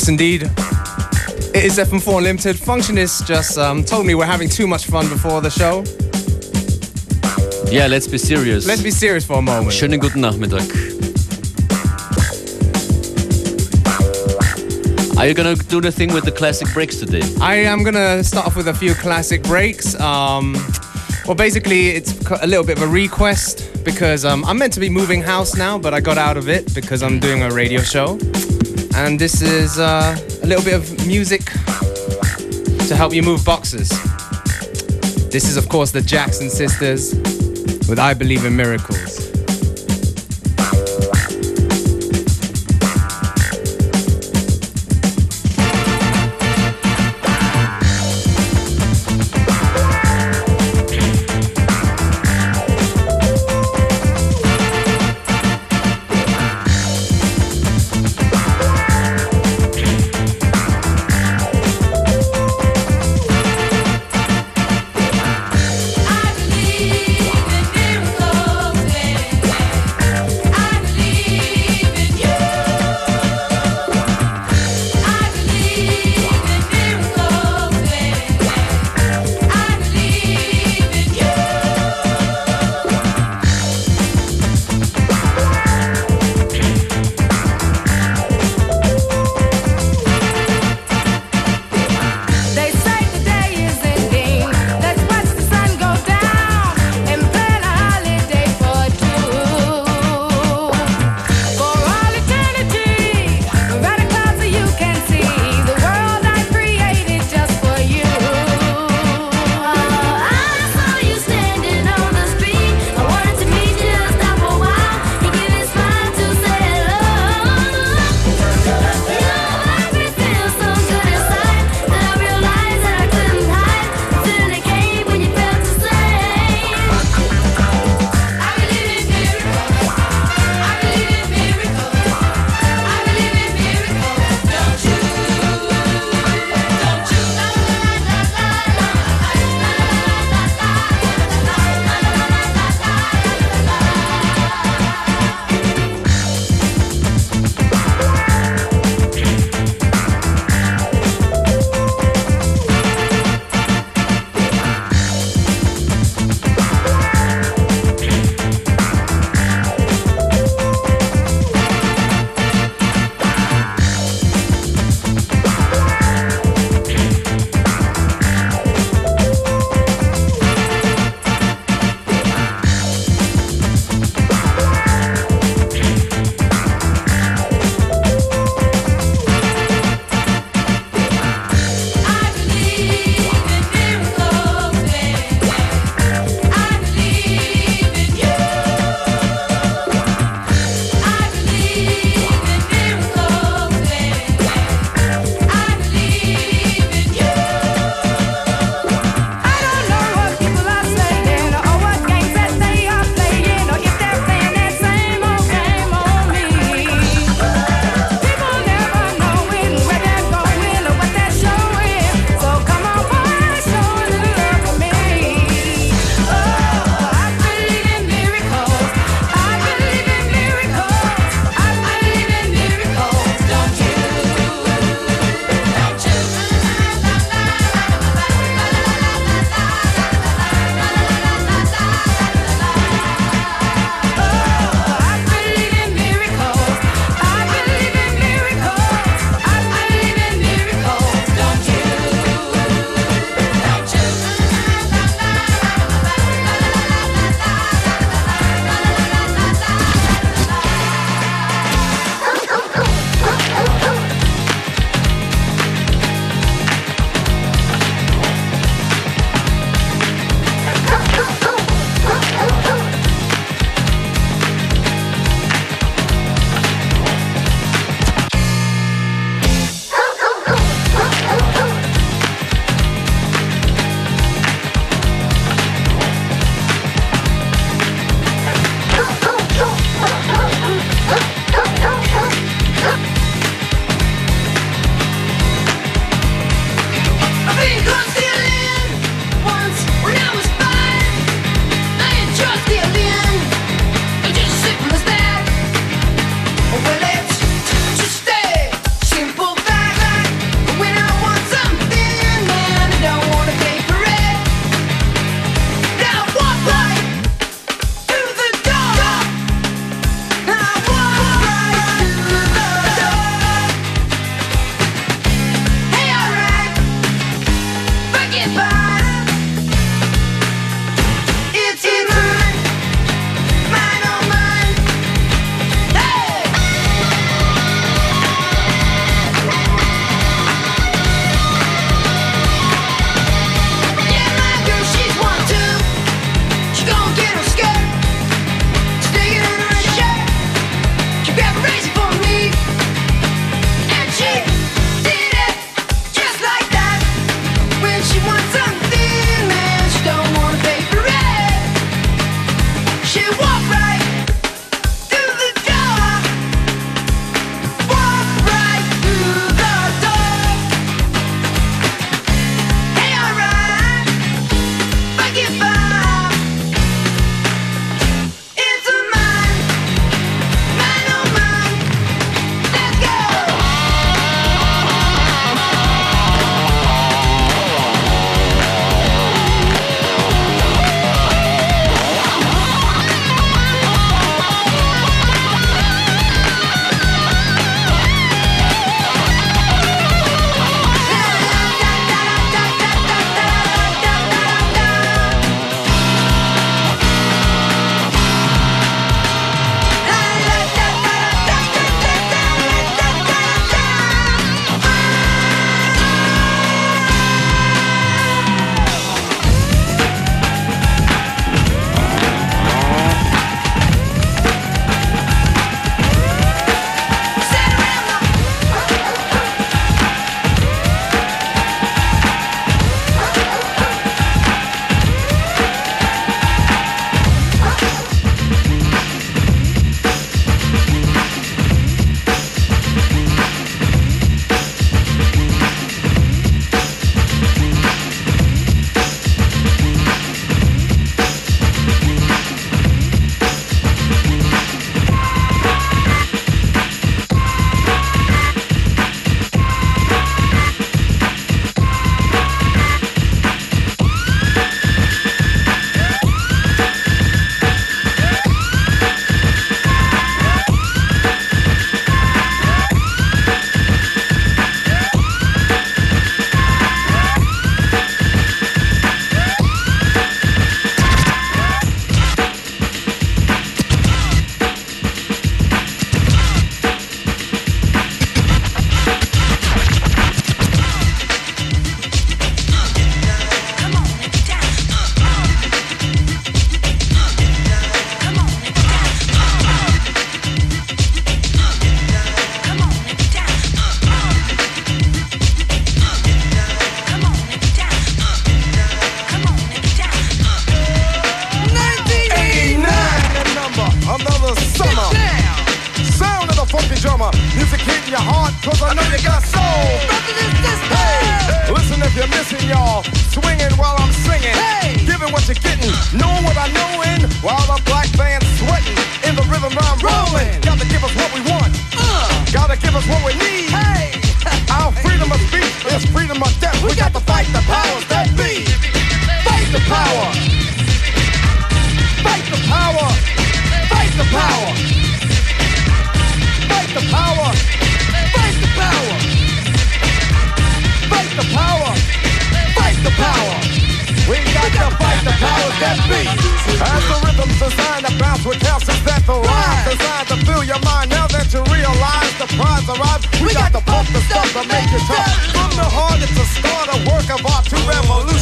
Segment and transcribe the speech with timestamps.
[0.00, 0.42] Yes, indeed.
[1.54, 2.56] It is FM4 Unlimited.
[2.56, 5.84] Functionist just um, told me we're having too much fun before the show.
[7.70, 8.66] Yeah, let's be serious.
[8.66, 9.74] Let's be serious for a moment.
[9.74, 10.66] Schönen guten Nachmittag.
[15.18, 17.20] Are you gonna do the thing with the classic breaks today?
[17.38, 19.94] I am gonna start off with a few classic breaks.
[20.00, 20.54] Um,
[21.26, 24.88] well, basically, it's a little bit of a request because um, I'm meant to be
[24.88, 28.18] moving house now, but I got out of it because I'm doing a radio show.
[28.94, 31.44] And this is uh, a little bit of music
[32.88, 33.88] to help you move boxes.
[35.30, 37.14] This is, of course, the Jackson Sisters
[37.88, 39.09] with I Believe in Miracles.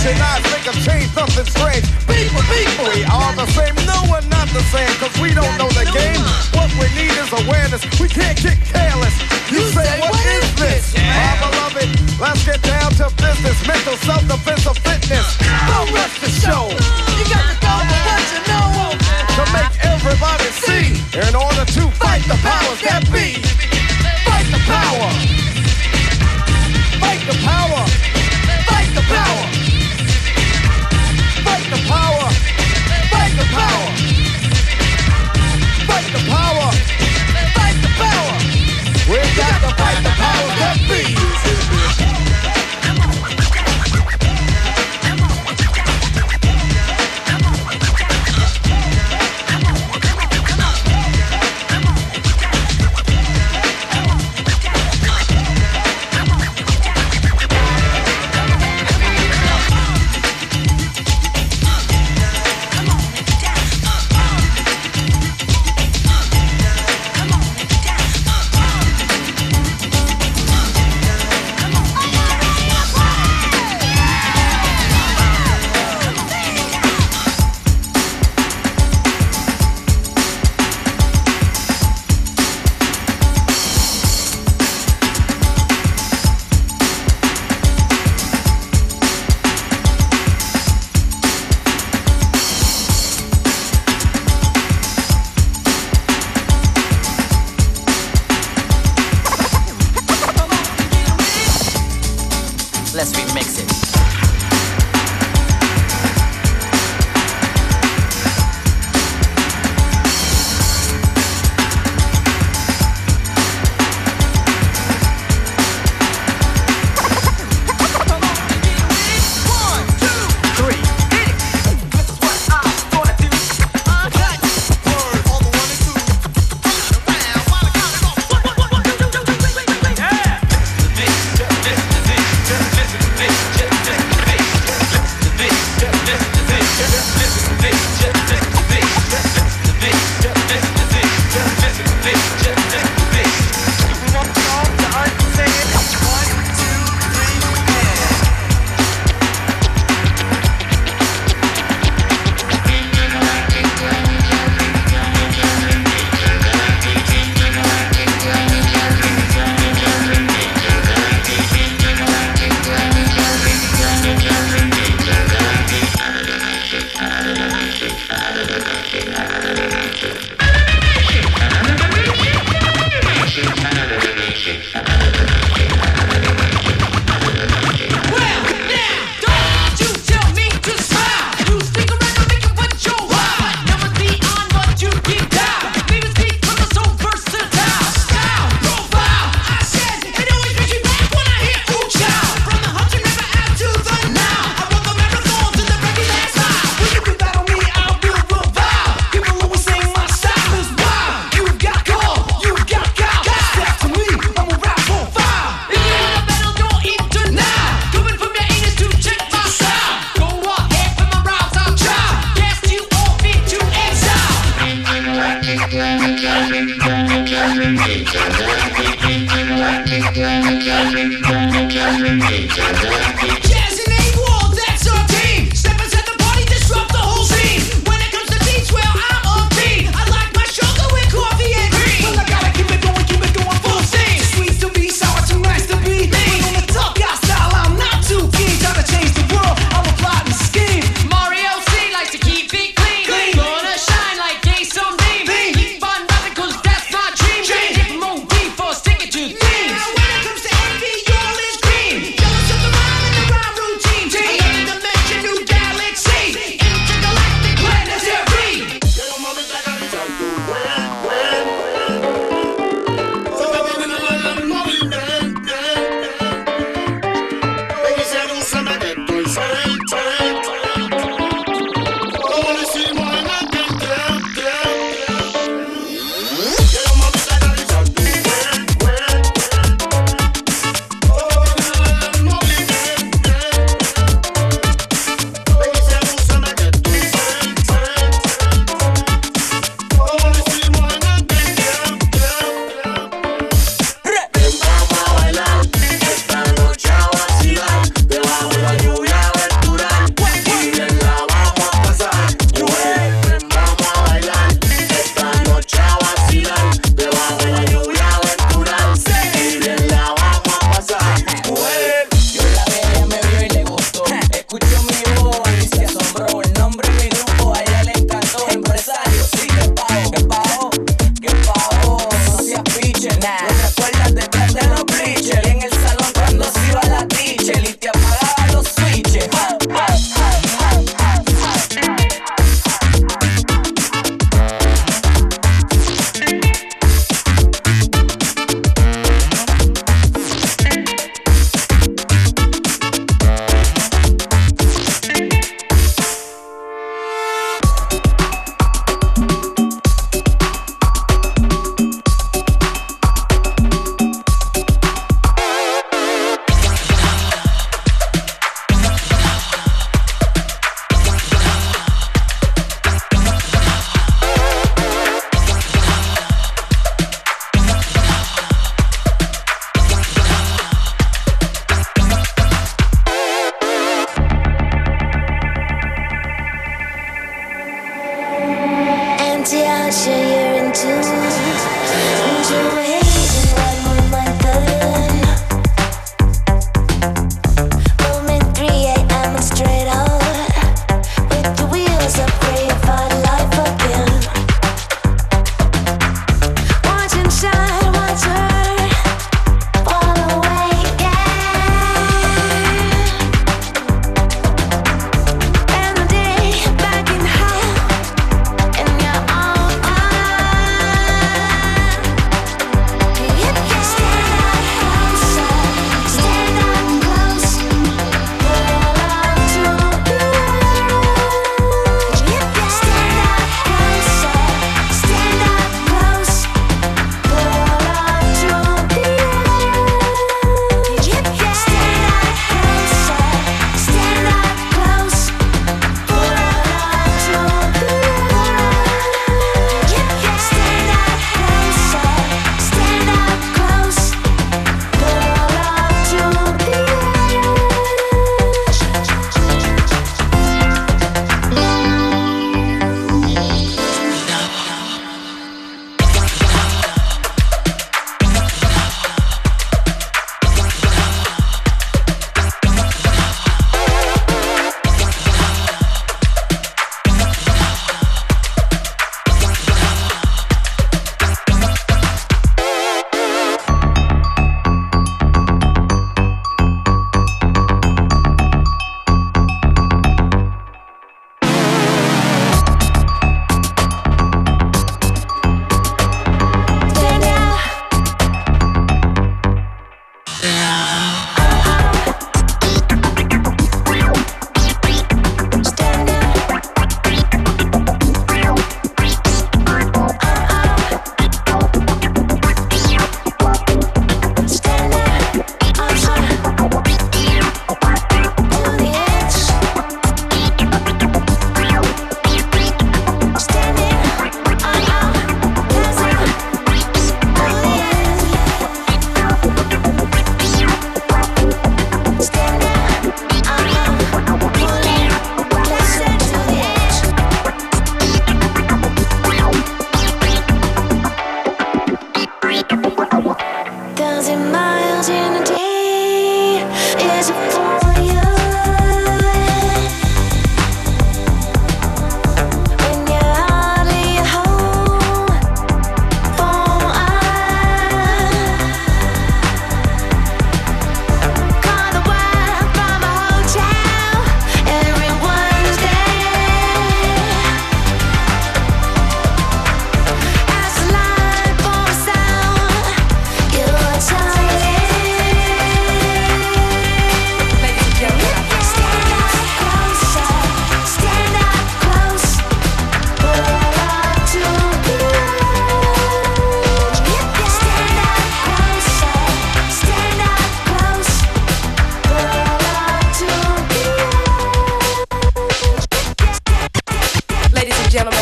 [0.09, 1.85] and I think I've something strange.
[2.09, 3.75] People, people, we all the same.
[3.85, 6.23] No, we're not the same, cause we don't know the game.
[6.57, 7.83] What we need is awareness.
[8.01, 9.15] We can't get careless.
[9.53, 10.95] You, say, what is this?
[10.97, 11.89] My beloved,
[12.21, 13.57] let's get down to business.
[13.67, 15.27] Mental self-defense or fitness.
[15.43, 16.65] The rest rush show.
[17.19, 18.69] You got to go with what you know.
[19.37, 20.87] To make everybody see.
[21.19, 23.43] In order to fight the powers that be.
[24.25, 25.48] Fight the power.
[379.89, 380.28] 那些。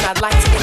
[0.09, 0.56] Oh,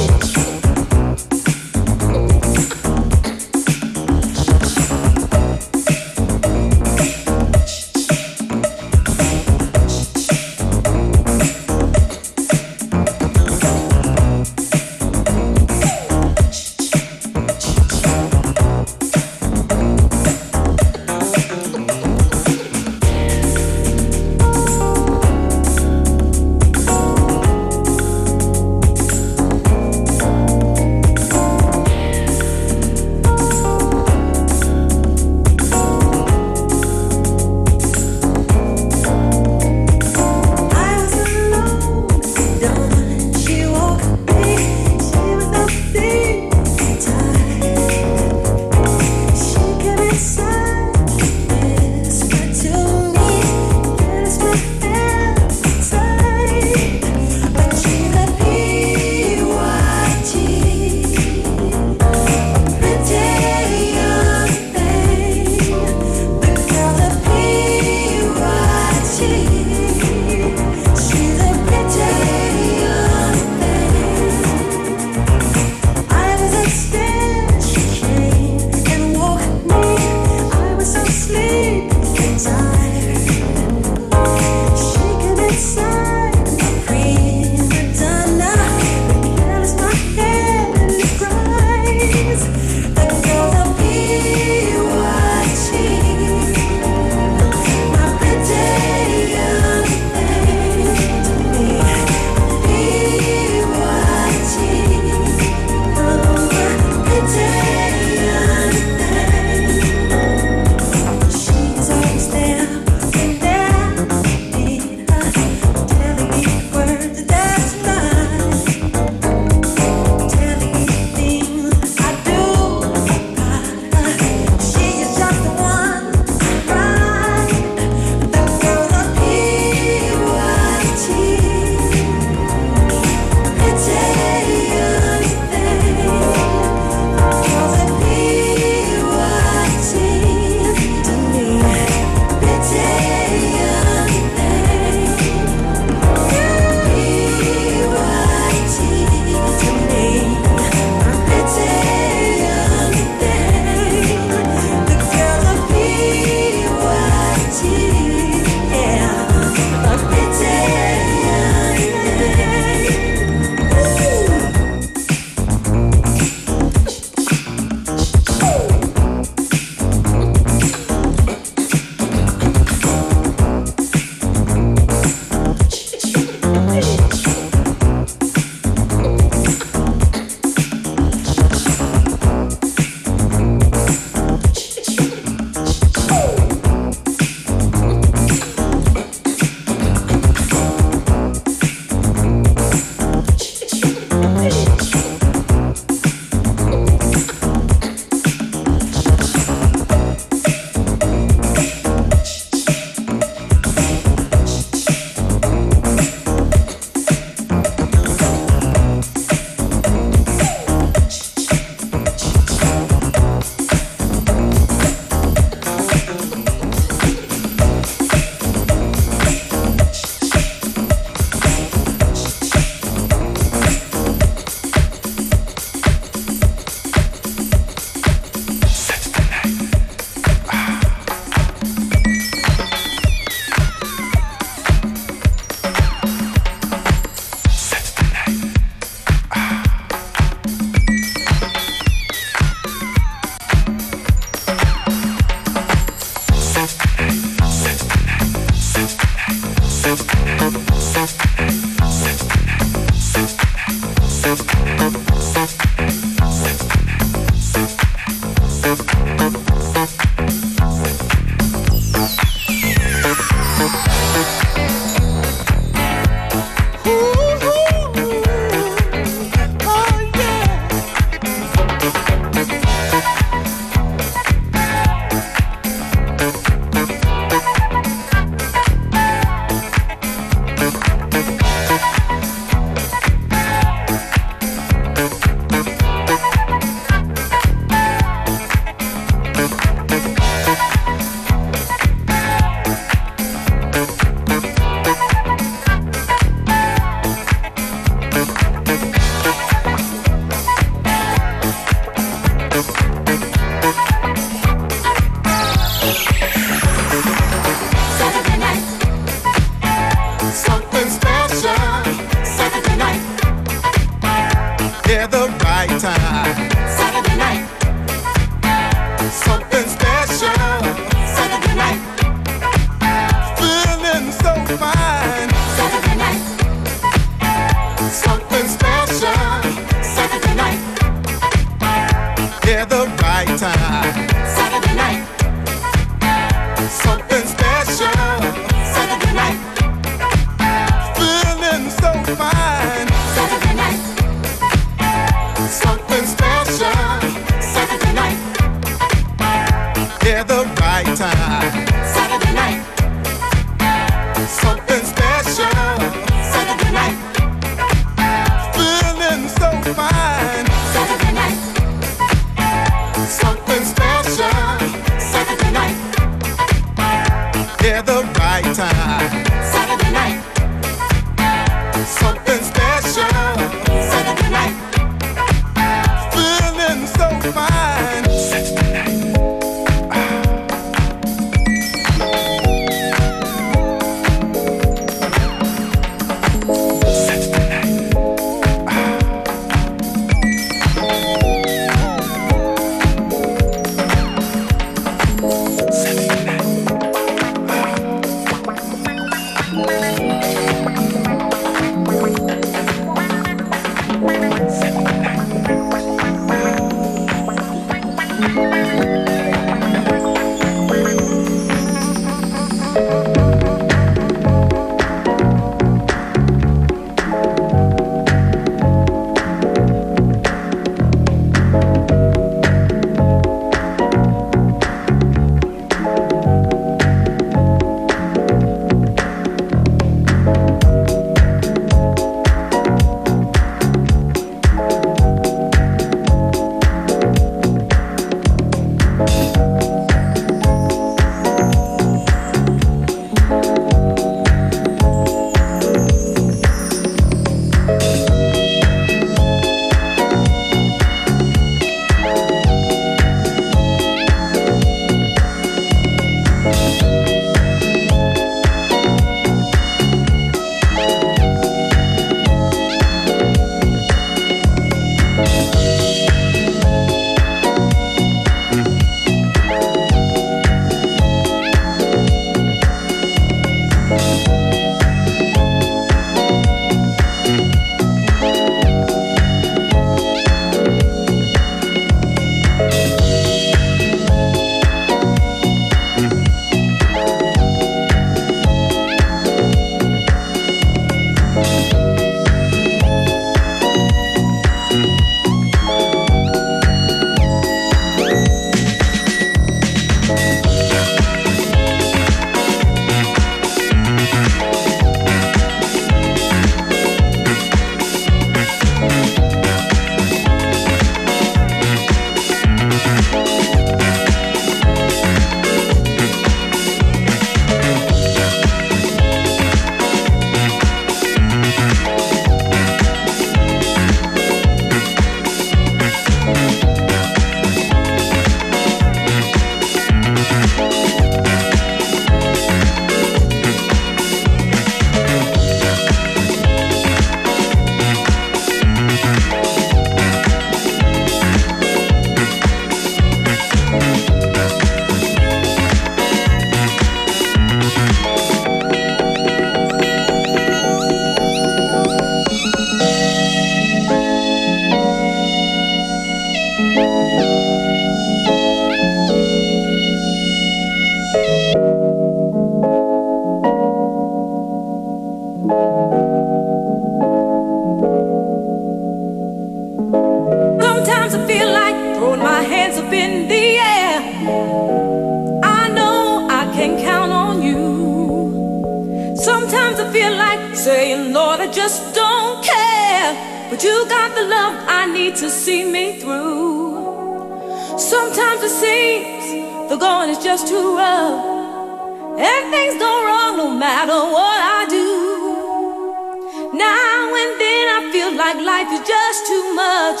[598.92, 600.00] just too much.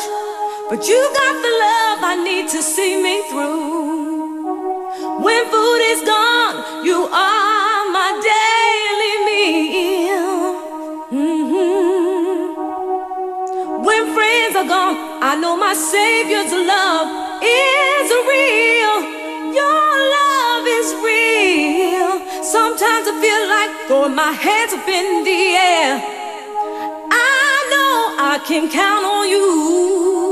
[0.68, 4.20] But you got the love I need to see me through.
[5.24, 6.56] When food is gone,
[6.88, 10.32] you are my daily meal.
[11.18, 12.38] Mhm.
[13.86, 14.96] When friends are gone,
[15.30, 17.08] I know my Savior's love
[17.64, 18.94] is real.
[19.60, 19.88] Your
[20.18, 22.12] love is real.
[22.54, 25.40] Sometimes I feel like throwing my hands up in the
[25.74, 26.19] air.
[28.32, 30.29] I can count on you.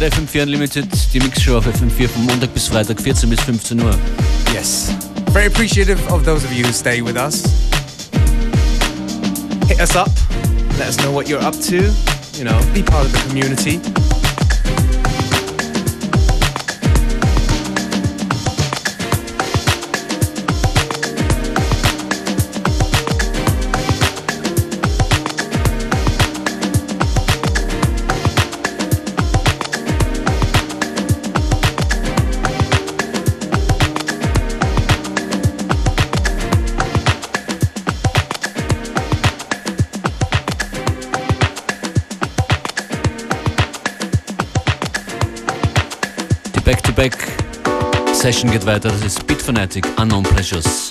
[0.00, 3.94] hört FM4 Unlimited, die Mixshow auf FM4 von Montag bis Freitag, 14 bis 15 Uhr.
[4.52, 4.92] Yes.
[5.32, 7.42] Very appreciative of those of you who stay with us.
[9.66, 10.10] Hit us up.
[10.78, 11.76] Let us know what you're up to.
[12.36, 13.80] You know, be part of the community.
[48.30, 48.90] Session geht weiter.
[48.90, 50.90] Das ist Beat Fanatic, Unknown Pleasures.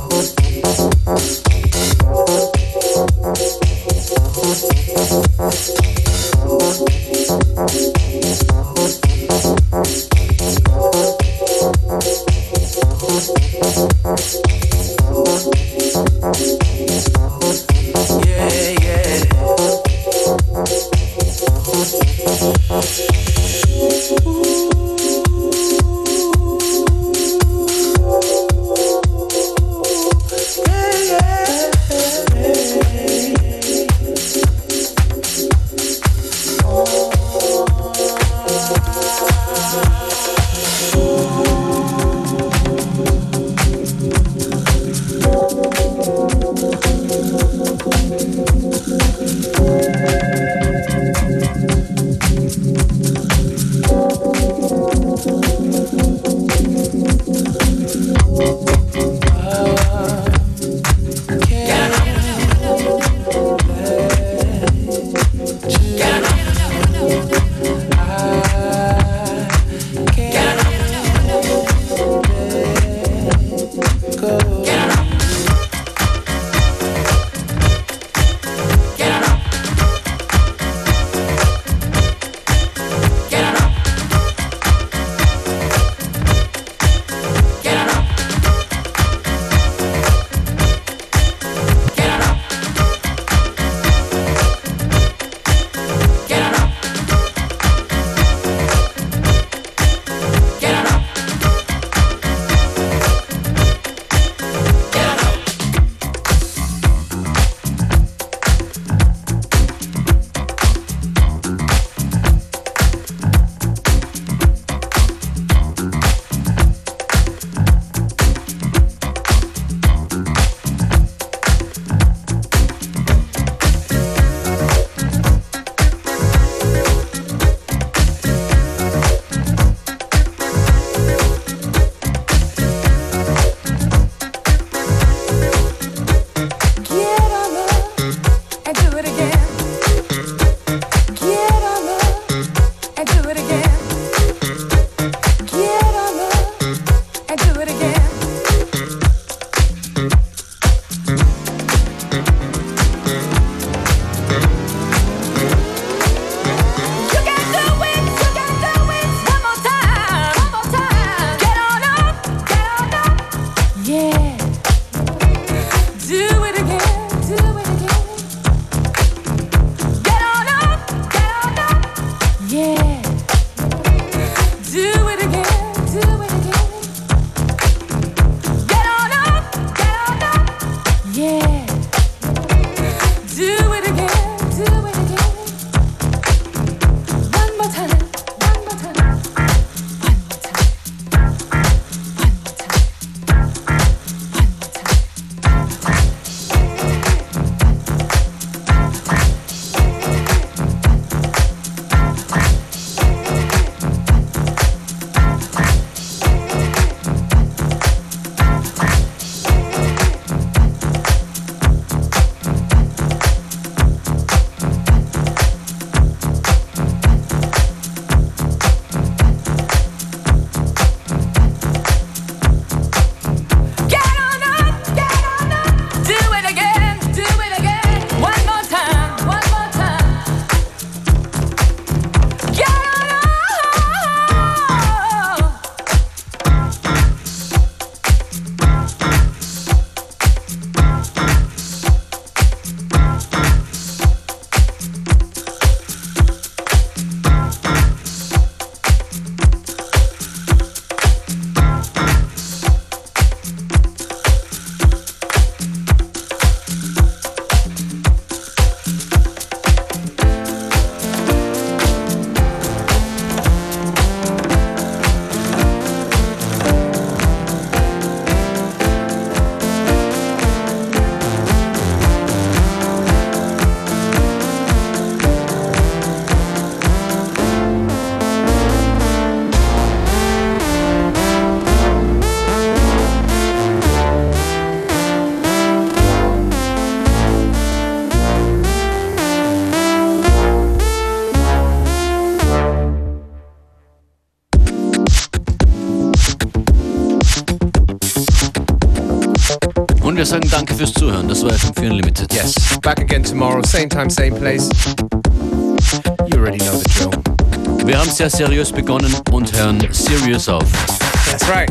[300.25, 301.27] sagen danke fürs Zuhören.
[301.27, 302.33] Das war FM4 Unlimited.
[302.33, 302.53] Yes.
[302.81, 304.69] Back again tomorrow, same time, same place.
[306.31, 307.87] You already know the drill.
[307.87, 310.65] Wir haben sehr seriös begonnen und hören serious auf.
[311.25, 311.69] That's right.